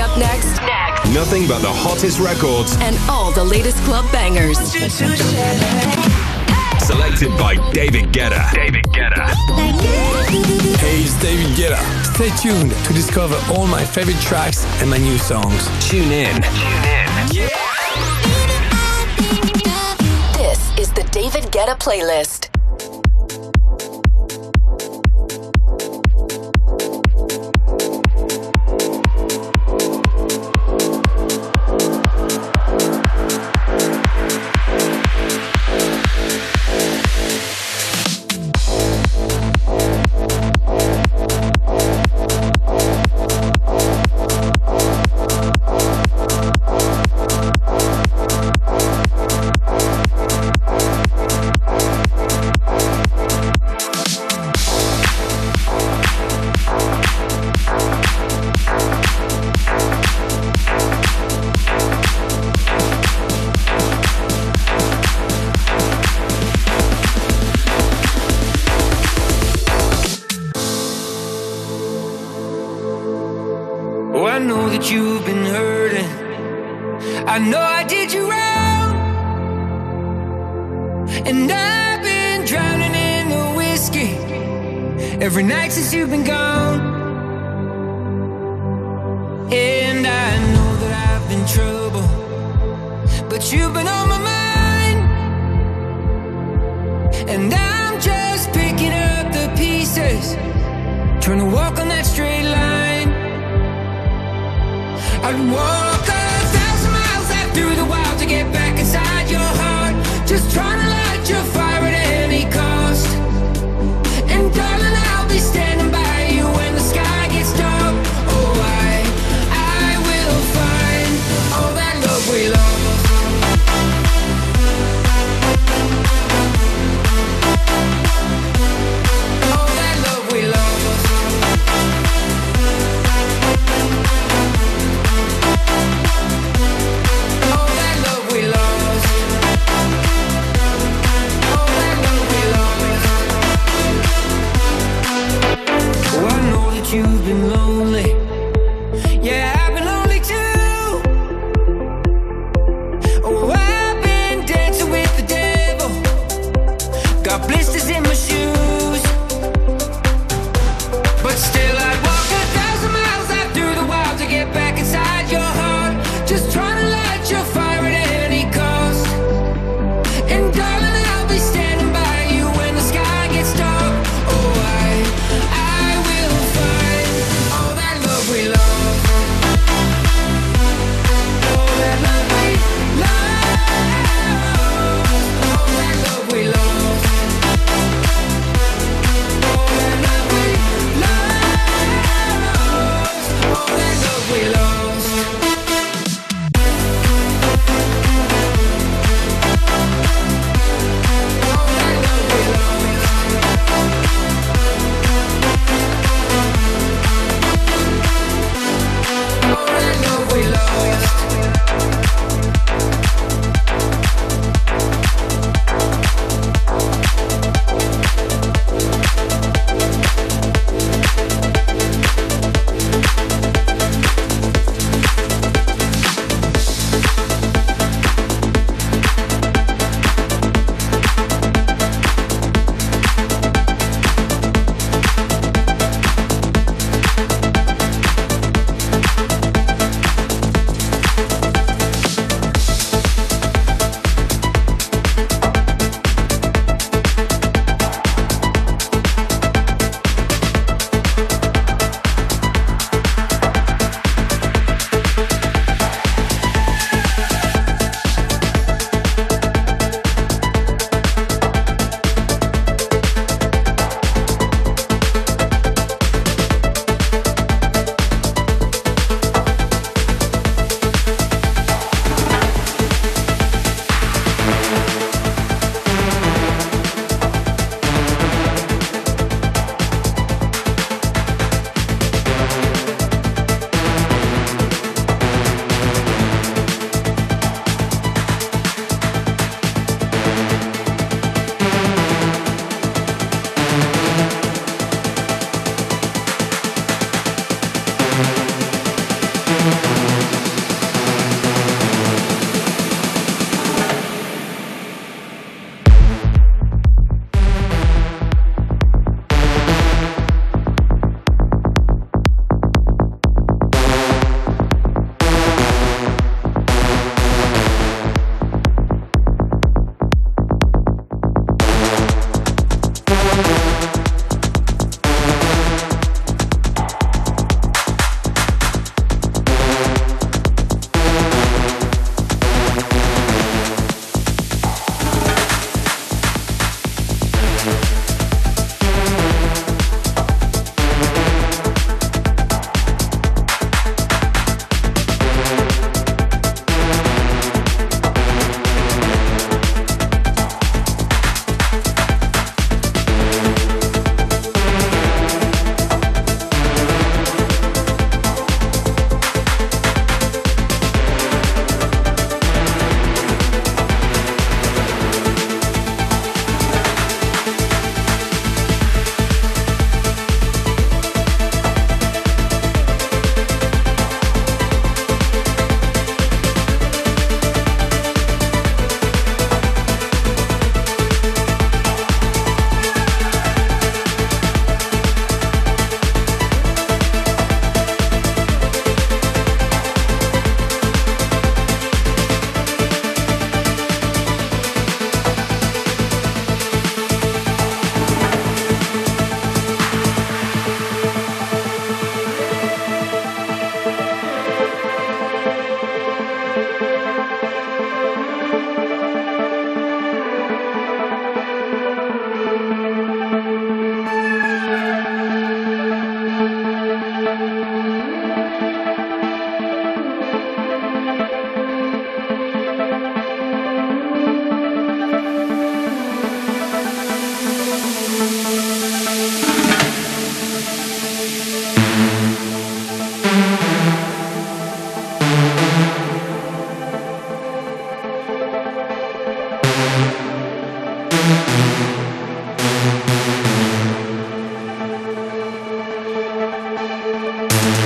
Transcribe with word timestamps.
Coming 0.00 0.12
up 0.12 0.18
next, 0.18 0.60
next. 0.62 1.12
Nothing 1.12 1.46
but 1.46 1.60
the 1.60 1.70
hottest 1.70 2.20
records 2.20 2.74
and 2.80 2.96
all 3.10 3.32
the 3.32 3.44
latest 3.44 3.76
club 3.84 4.10
bangers. 4.10 4.56
Selected 6.82 7.28
by 7.36 7.56
David 7.72 8.10
Guetta. 8.10 8.50
David 8.54 8.84
Guetta. 8.86 9.26
Hey, 10.78 11.02
it's 11.02 11.20
David 11.20 11.54
Guetta. 11.54 11.78
Stay 12.14 12.30
tuned 12.40 12.70
to 12.86 12.92
discover 12.94 13.36
all 13.52 13.66
my 13.66 13.84
favorite 13.84 14.20
tracks 14.22 14.64
and 14.80 14.88
my 14.88 14.96
new 14.96 15.18
songs. 15.18 15.68
Tune 15.86 16.10
in. 16.10 16.40
Tune 16.40 16.84
in. 16.88 17.36
This 20.38 20.78
is 20.78 20.90
the 20.94 21.06
David 21.12 21.44
Guetta 21.52 21.78
playlist. 21.78 22.49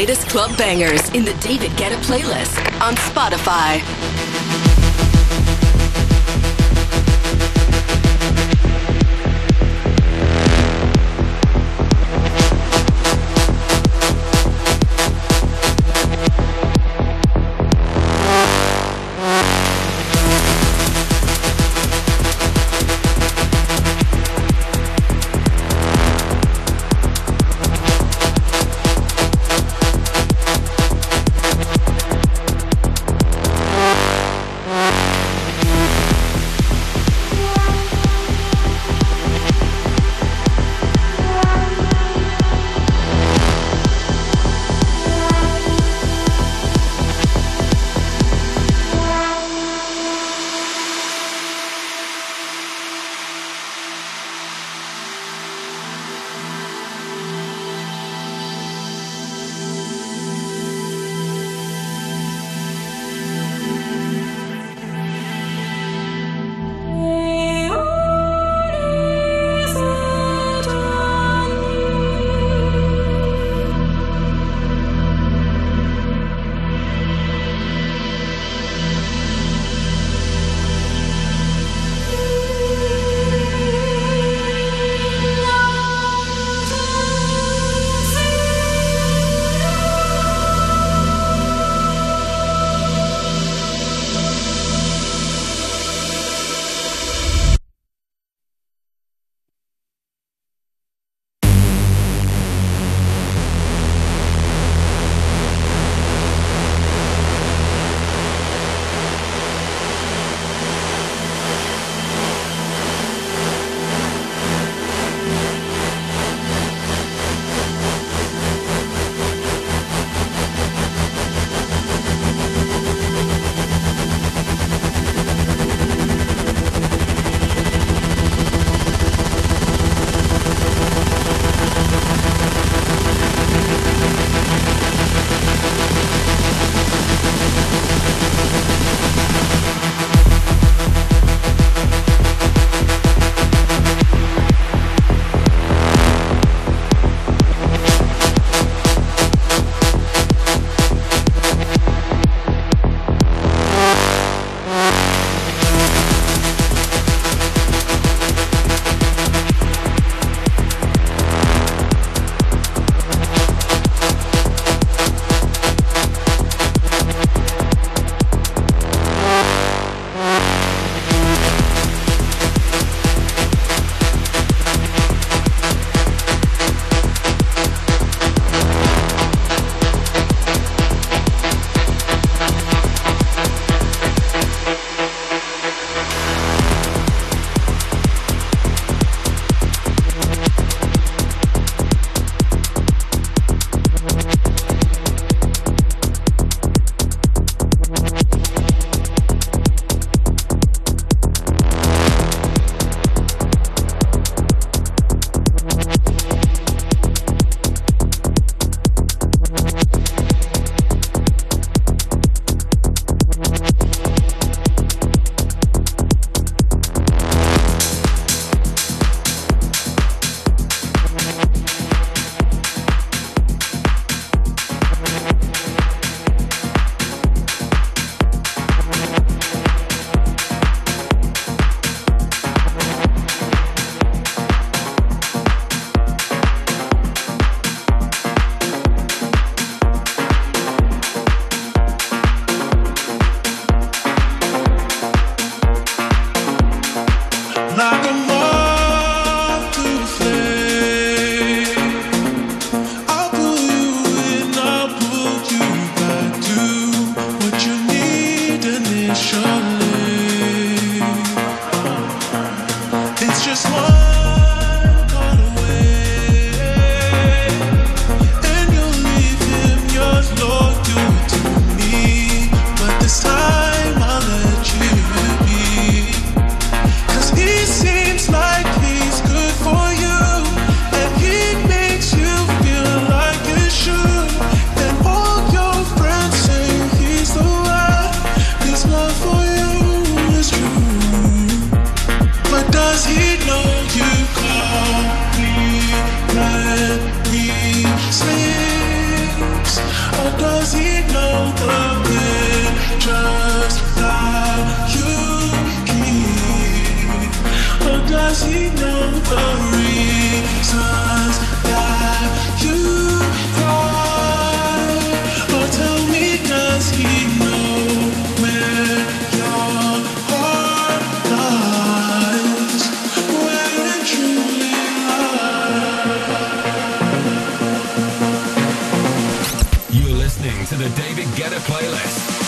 latest 0.00 0.30
club 0.30 0.56
bangers 0.56 1.06
in 1.10 1.26
the 1.26 1.34
David 1.42 1.70
Guetta 1.72 1.96
playlist 2.06 2.56
on 2.80 2.94
Spotify. 2.94 4.09
To 331.48 331.56
a 331.56 331.60
playlist. 331.60 332.39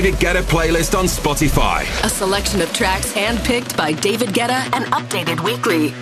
David 0.00 0.18
Guetta 0.18 0.40
playlist 0.40 0.98
on 0.98 1.04
Spotify. 1.04 1.82
A 2.02 2.08
selection 2.08 2.62
of 2.62 2.72
tracks 2.72 3.12
handpicked 3.12 3.76
by 3.76 3.92
David 3.92 4.30
Guetta 4.30 4.64
and 4.74 4.86
updated 4.94 5.44
weekly. 5.44 5.92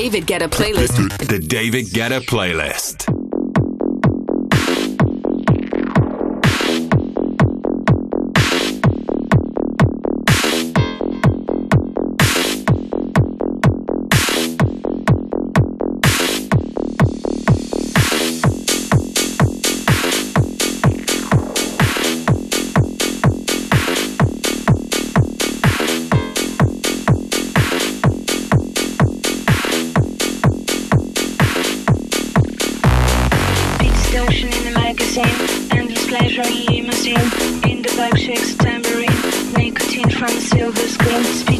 David 0.00 0.26
Guetta 0.26 0.48
playlist. 0.48 0.96
The 1.28 1.38
David 1.38 1.92
Guetta 1.92 2.20
playlist. 2.22 2.99
scene, 35.10 35.70
endless 35.72 36.06
pleasure 36.06 36.44
limousine, 36.44 37.18
in 37.68 37.82
the 37.82 37.92
black 37.96 38.16
shakes 38.16 38.54
tambourine, 38.54 39.10
nicotine 39.56 40.08
from 40.08 40.28
silver 40.28 40.86
screen. 40.86 41.59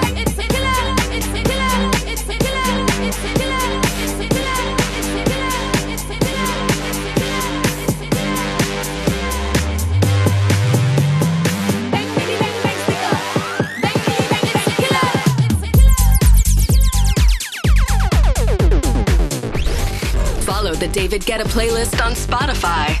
David 20.91 21.25
Guetta 21.25 21.45
playlist 21.45 22.01
on 22.05 22.13
Spotify. 22.13 23.00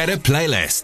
David 0.00 0.22
Guetta 0.22 0.22
playlist. 0.22 0.79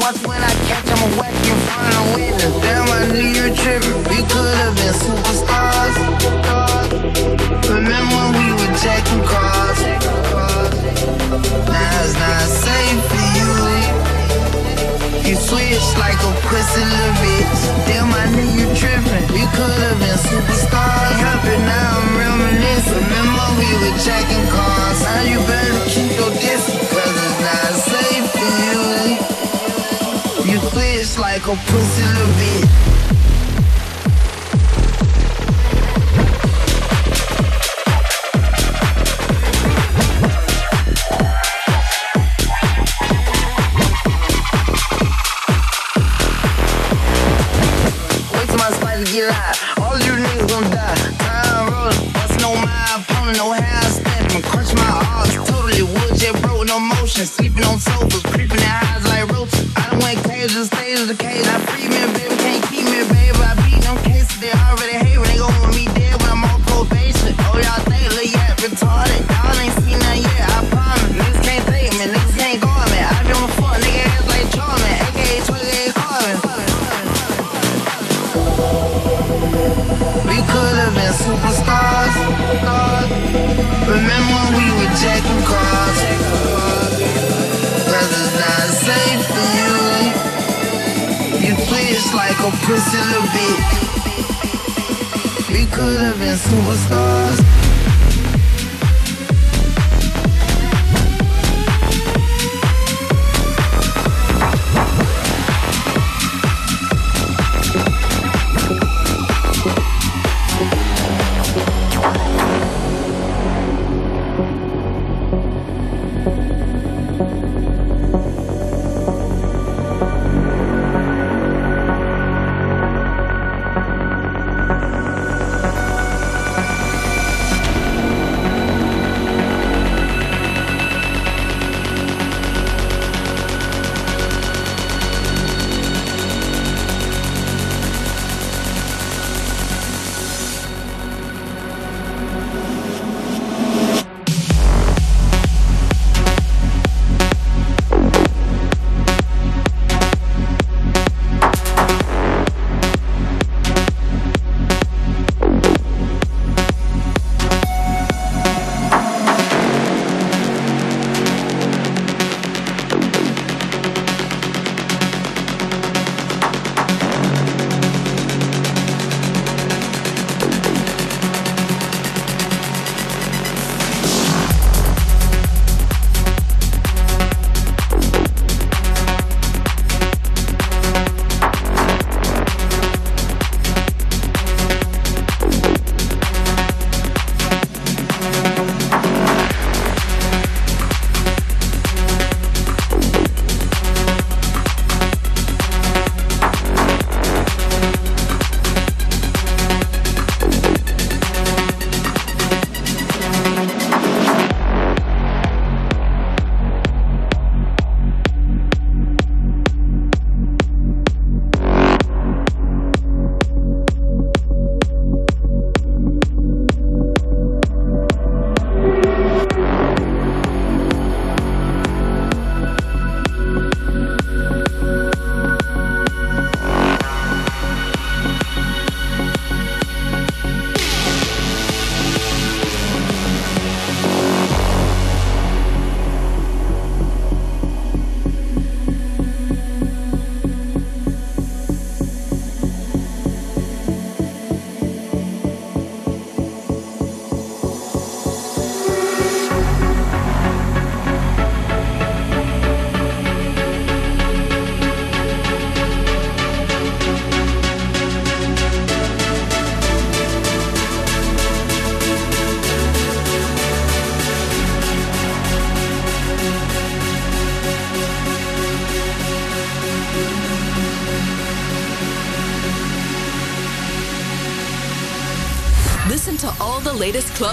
watch 0.00 0.16
when 0.26 0.40
I 0.40 0.52
catch 0.66 0.88
him 0.88 1.02
whack 1.20 1.36
in 1.44 1.58
front 1.68 1.92
of 1.92 2.00
the 2.00 2.16
window. 2.16 2.50
Damn, 2.64 2.88
I 2.88 3.00
knew 3.12 3.30
you 3.36 3.46
tripping. 3.52 4.00
We 4.08 4.18
could 4.32 4.54
have 4.60 4.74
been 4.80 4.94
superstars. 4.96 5.94
Remember 7.68 8.16
when 8.16 8.30
we 8.40 8.46
were 8.56 8.72
jacking 8.80 9.24
cars? 9.28 9.80
Now 11.68 12.04
it's 12.04 12.16
not 12.16 12.48
safe 12.64 13.02
for 13.10 13.24
you. 13.36 13.52
You 15.28 15.36
switch 15.36 15.86
like 16.00 16.18
a 16.18 16.32
pussy 16.48 16.80
little 16.80 17.14
bitch. 17.20 17.60
Damn, 17.86 18.10
I 18.10 18.24
knew 18.34 18.48
you 18.58 18.66
tripping. 18.80 19.24
We 19.36 19.44
could 19.54 19.78
have 19.84 19.98
been 20.00 20.18
superstars. 20.28 21.14
Happy 21.20 21.56
now, 21.68 22.00
I'm 22.00 22.16
reminiscing. 22.16 23.04
Remember 23.04 23.46
we 23.60 23.68
were 23.80 23.96
checking 24.00 24.46
cars. 24.48 24.98
Now 25.04 25.22
you 25.28 25.38
better 25.46 25.59
Michael 31.32 31.54
pushing 31.54 32.12
the 32.16 32.26
beat. 32.40 33.09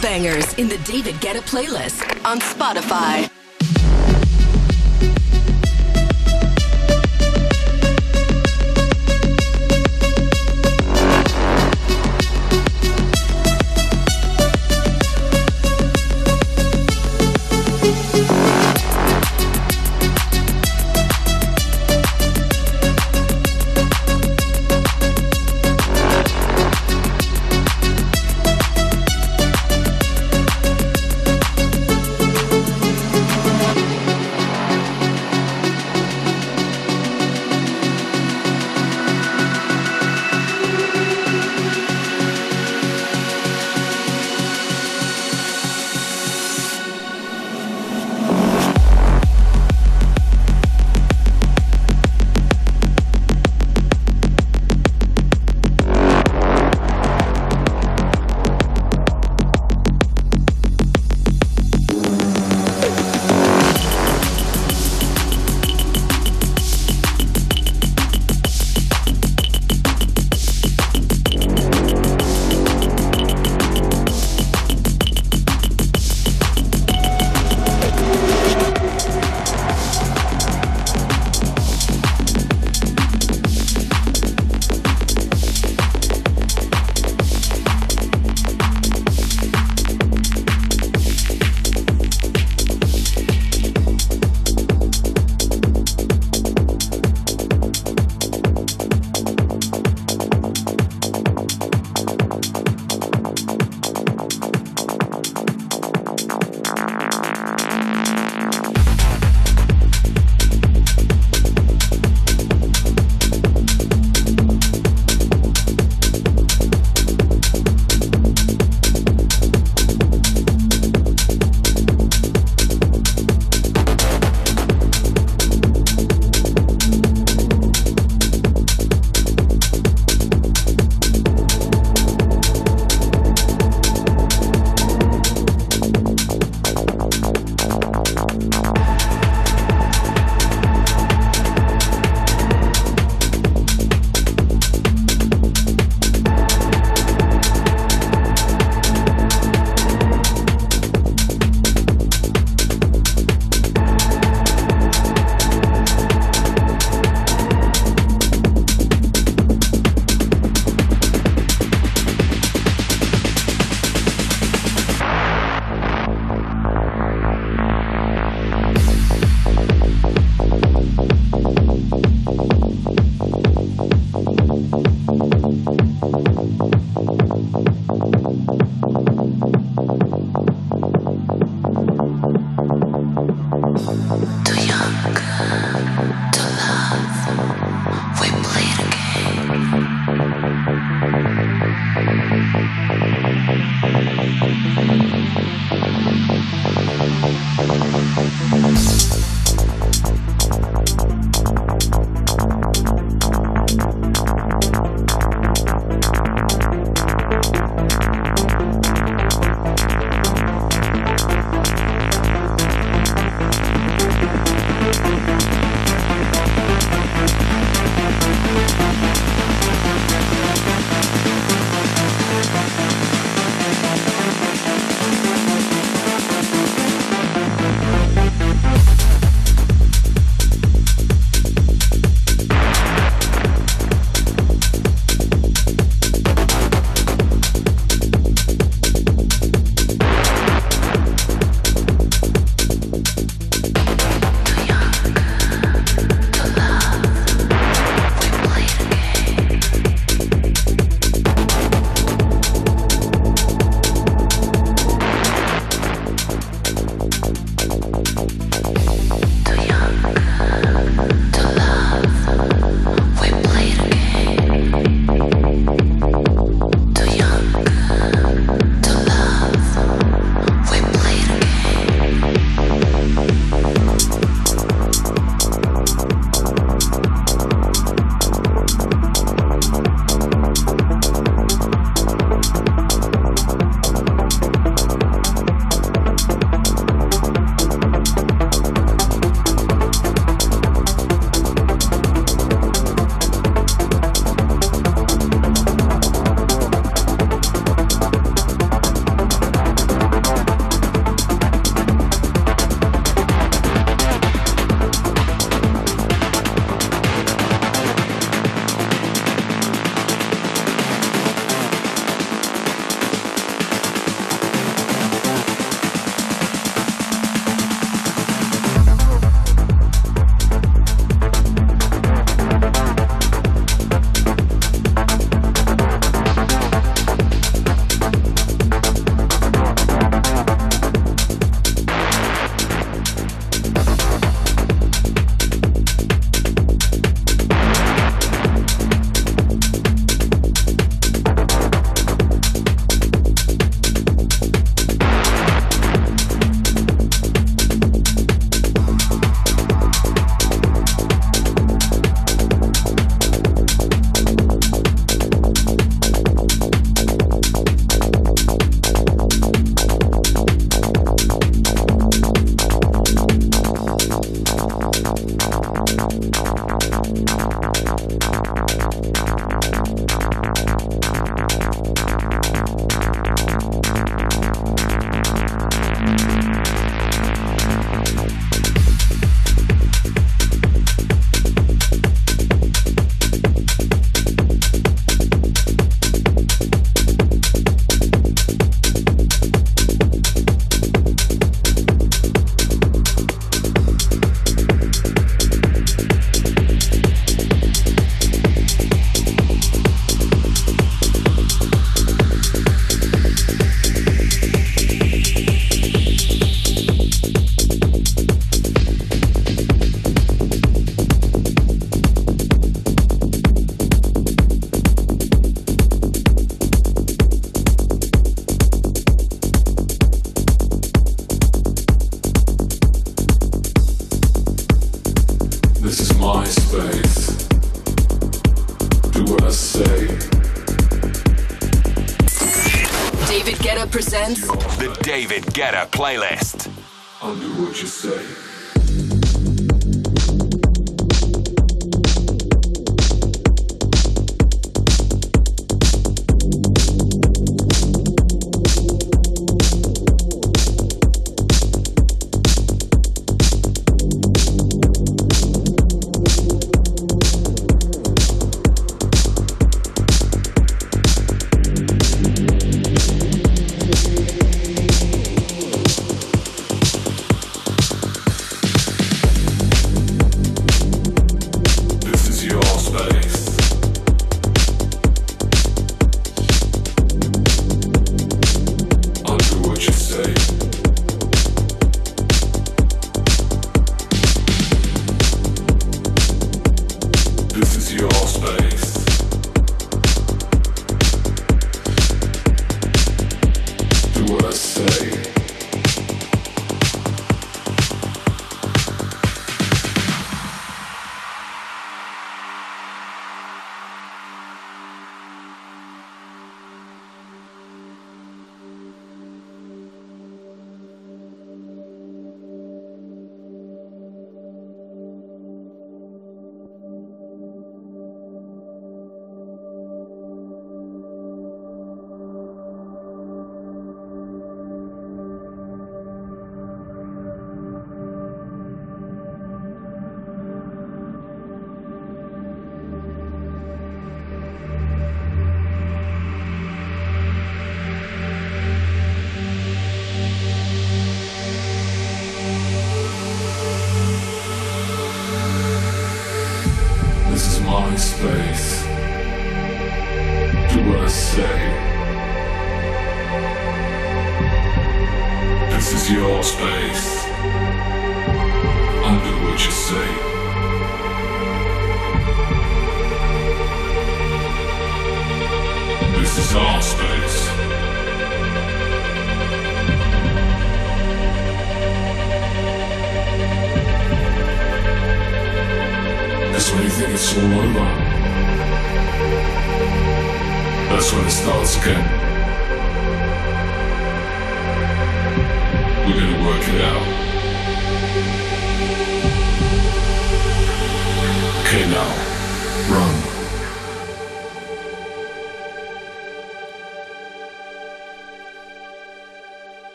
Bangers 0.00 0.54
in 0.54 0.68
the 0.68 0.78
David 0.78 1.14
Guetta 1.16 1.40
playlist 1.40 2.02
on 2.24 2.40
Spotify. 2.40 3.27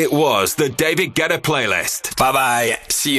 It 0.00 0.10
was 0.10 0.54
the 0.54 0.70
David 0.70 1.14
Guetta 1.14 1.36
playlist. 1.36 2.16
Bye 2.16 2.32
bye. 2.32 2.78
See 2.88 3.12
you 3.12 3.18